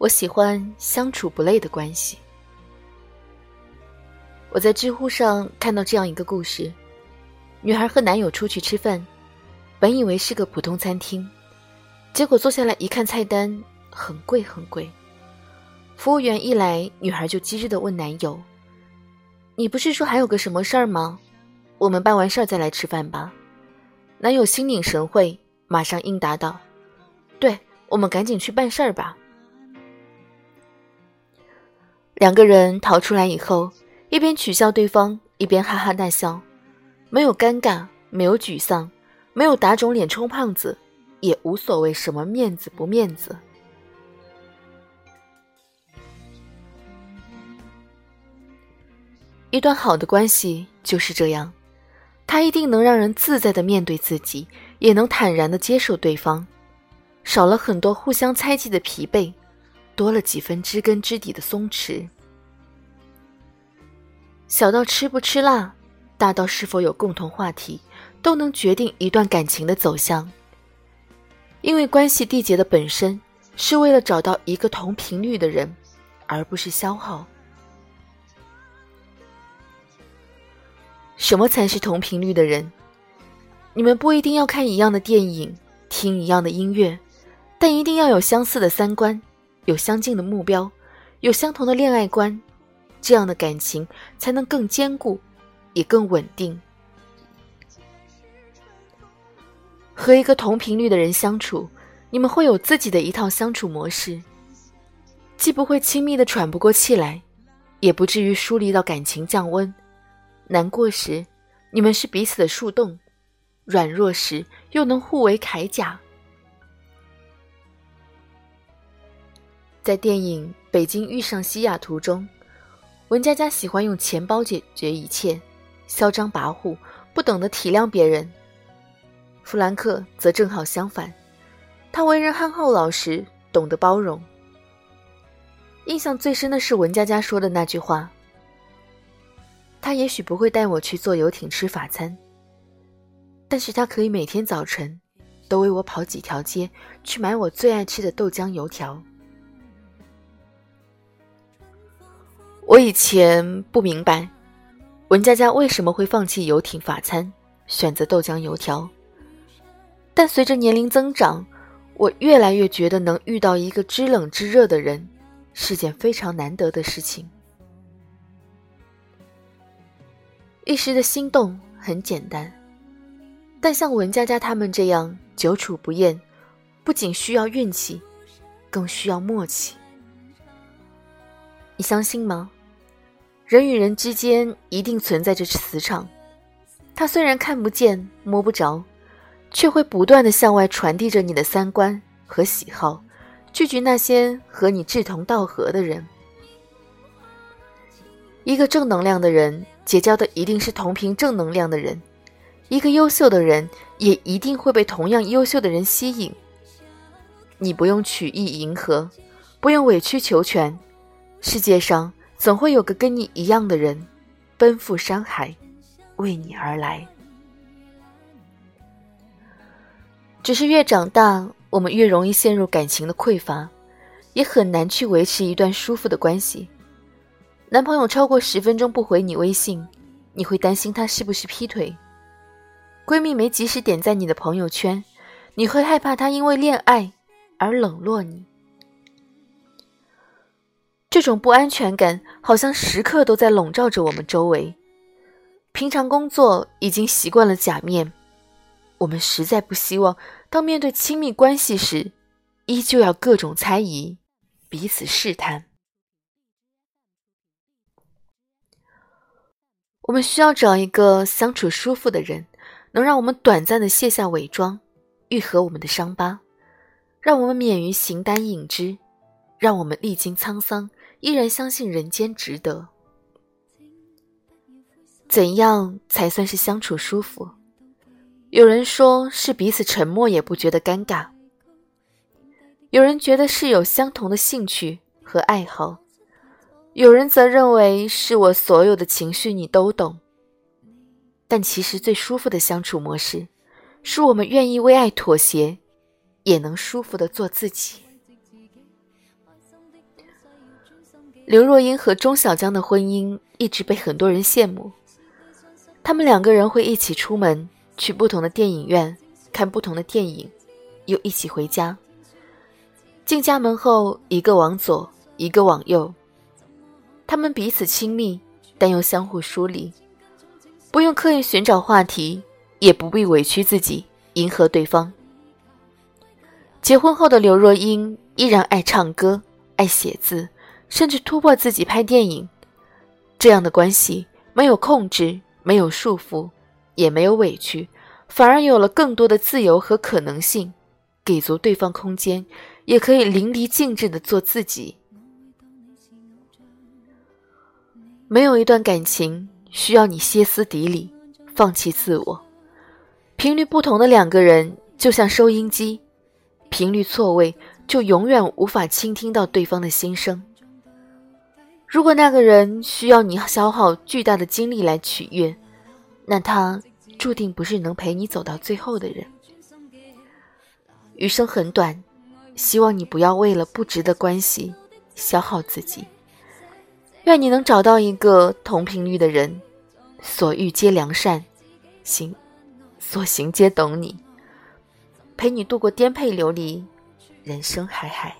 [0.00, 2.16] 我喜欢相处不累的关系。
[4.48, 6.72] 我在知乎上看到这样一个故事：
[7.60, 9.06] 女孩和男友出去吃饭，
[9.78, 11.28] 本以为是个普通餐厅，
[12.14, 14.90] 结果坐下来一看菜单，很贵很贵。
[15.96, 18.40] 服务员一来，女孩就机智的问男友
[19.54, 21.18] ：“你不是说还有个什么事儿吗？
[21.76, 23.30] 我们办完事儿再来吃饭吧。”
[24.16, 26.58] 男友心领神会，马上应答道
[27.38, 27.58] ：“对，
[27.90, 29.14] 我们赶紧去办事儿吧。”
[32.20, 33.72] 两个人逃出来以后。
[34.10, 36.40] 一边取笑对方，一边哈哈大笑，
[37.10, 38.90] 没有尴尬，没有沮丧，
[39.32, 40.76] 没有打肿脸充胖子，
[41.20, 43.36] 也无所谓什么面子不面子。
[49.50, 51.52] 一段好的关系就是这样，
[52.26, 54.48] 它一定能让人自在的面对自己，
[54.80, 56.44] 也能坦然的接受对方，
[57.22, 59.32] 少了很多互相猜忌的疲惫，
[60.00, 62.08] 多了几分知根知底的松弛。
[64.48, 65.74] 小到吃不吃辣，
[66.16, 67.78] 大到是否有共同话题，
[68.22, 70.26] 都能决定一段感情的走向。
[71.60, 73.20] 因为关系缔结的本身
[73.56, 75.70] 是为了找到一个同频率的人，
[76.26, 77.26] 而不是消耗。
[81.18, 82.72] 什么才是同频率的人？
[83.74, 85.54] 你们不一定要看一样的电影，
[85.90, 86.98] 听一样的音乐，
[87.58, 89.20] 但一定要有相似的三观，
[89.66, 90.70] 有相近的目标，
[91.20, 92.40] 有相同的恋爱观。
[93.00, 93.86] 这样的感情
[94.18, 95.18] 才能更坚固，
[95.72, 96.60] 也更稳定。
[99.94, 101.68] 和一个同频率的人相处，
[102.10, 104.20] 你们会有自己的一套相处模式，
[105.36, 107.22] 既不会亲密的喘不过气来，
[107.80, 109.72] 也不至于疏离到感情降温。
[110.46, 111.24] 难过时，
[111.70, 112.98] 你们是彼此的树洞；
[113.64, 115.98] 软弱时，又能互为铠甲。
[119.82, 122.26] 在电影《北京遇上西雅图》中。
[123.08, 125.40] 文佳佳喜欢用钱包解决一切，
[125.86, 126.76] 嚣张跋扈，
[127.12, 128.30] 不懂得体谅别人。
[129.42, 131.12] 弗兰克则正好相反，
[131.90, 134.22] 他为人憨厚老实，懂得包容。
[135.86, 138.08] 印象最深的是文佳佳说的那句话
[139.80, 142.16] ：“他也许不会带我去坐游艇吃法餐，
[143.48, 145.00] 但是他可以每天早晨
[145.48, 146.70] 都为我跑几条街
[147.02, 149.02] 去买我最爱吃的豆浆油条。”
[152.70, 154.28] 我以前不明白，
[155.08, 157.32] 文佳佳为什么会放弃游艇法餐，
[157.66, 158.88] 选择豆浆油条。
[160.14, 161.44] 但随着年龄增长，
[161.94, 165.04] 我越来越觉得能遇到一个知冷知热的人，
[165.52, 167.28] 是件非常难得的事情。
[170.64, 172.52] 一时的心动很简单，
[173.60, 176.20] 但像文佳佳他们这样久处不厌，
[176.84, 178.00] 不仅需要运气，
[178.70, 179.74] 更需要默契。
[181.76, 182.48] 你相信吗？
[183.50, 186.08] 人与人之间一定存在着磁场，
[186.94, 188.80] 它虽然看不见、摸不着，
[189.50, 193.02] 却会不断的向外传递着你的三观和喜好，
[193.52, 196.06] 拒绝那些和你志同道合的人。
[198.44, 202.00] 一个正能量的人结交的一定是同频正能量的人，
[202.68, 203.68] 一个优秀的人
[203.98, 206.32] 也一定会被同样优秀的人吸引。
[207.58, 209.10] 你不用曲意迎合，
[209.58, 210.78] 不用委曲求全，
[211.40, 212.12] 世界上。
[212.40, 214.08] 总会有个跟你一样的人，
[214.56, 215.54] 奔赴山海，
[216.16, 217.06] 为你而来。
[220.42, 223.68] 只是越长大，我们越容易陷入感情的匮乏，
[224.32, 226.66] 也很难去维持一段舒服的关系。
[227.68, 229.86] 男朋友超过十分钟不回你微信，
[230.32, 231.94] 你会担心他是不是劈腿；
[233.04, 235.04] 闺蜜没及时点赞你的朋友圈，
[235.56, 237.12] 你会害怕他因为恋爱
[237.58, 238.46] 而冷落你。
[241.20, 244.74] 这种不安全感好像时刻都在笼罩着我们周围。
[245.72, 248.10] 平常工作已经习惯了假面，
[248.96, 250.16] 我们实在不希望
[250.48, 252.12] 当面对亲密关系时，
[252.64, 254.16] 依旧要各种猜疑，
[254.70, 255.66] 彼此试探。
[260.04, 262.46] 我们需要找一个相处舒服的人，
[262.92, 264.80] 能让我们短暂的卸下伪装，
[265.28, 266.40] 愈合我们的伤疤，
[267.20, 268.96] 让我们免于形单影只，
[269.58, 270.88] 让我们历经沧桑。
[271.20, 272.88] 依然相信人间值得。
[275.28, 277.48] 怎样才算是相处舒服？
[278.50, 281.28] 有人说是彼此沉默也不觉得尴尬，
[282.90, 285.98] 有人觉得是有相同的兴趣和爱好，
[286.94, 290.18] 有人则认为是我所有的情绪你都懂。
[291.46, 293.46] 但其实最舒服的相处模式，
[294.02, 295.78] 是我们愿意为爱妥协，
[296.42, 298.00] 也能舒服的做自己。
[301.50, 304.92] 刘若英和钟小江的婚姻一直被很多人羡慕。
[306.00, 309.16] 他们两个人会一起出门，去不同的电影院
[309.52, 310.48] 看不同的电影，
[311.06, 311.98] 又一起回家。
[313.24, 316.14] 进家门后，一个往左，一个往右。
[317.26, 318.38] 他们彼此亲密，
[318.78, 319.92] 但又相互疏离，
[320.92, 322.40] 不用刻意寻找话题，
[322.78, 324.04] 也不必委屈自己
[324.34, 325.12] 迎合对方。
[326.80, 329.42] 结婚后的刘若英依然爱唱歌，
[329.74, 330.48] 爱写字。
[330.90, 332.46] 甚至突破自己拍电影，
[333.38, 336.50] 这样的关系没有控制，没有束缚，
[336.96, 337.88] 也没有委屈，
[338.28, 340.74] 反而有了更多的自由和可能性，
[341.24, 342.44] 给足对方空间，
[342.84, 344.96] 也可以淋漓尽致的做自己。
[348.28, 351.12] 没有一段感情需要你歇斯底里，
[351.54, 352.40] 放弃自我。
[353.36, 356.00] 频率不同的两个人就像收音机，
[356.68, 357.54] 频率错位
[357.86, 360.42] 就永远无法倾听到对方的心声。
[361.90, 365.52] 如果那个人需要你消耗巨大的精力来取悦，
[366.24, 366.80] 那他
[367.18, 369.26] 注定不是能陪你走到最后的人。
[371.16, 372.00] 余生很短，
[372.54, 374.72] 希望你不要为了不值的关系
[375.16, 376.06] 消耗自己。
[377.24, 379.60] 愿你能找到一个同频率的人，
[380.22, 381.44] 所遇皆良善，
[382.04, 382.32] 行，
[383.00, 384.16] 所行皆懂你，
[385.36, 386.84] 陪你度过颠沛流离，
[387.42, 388.39] 人生海海。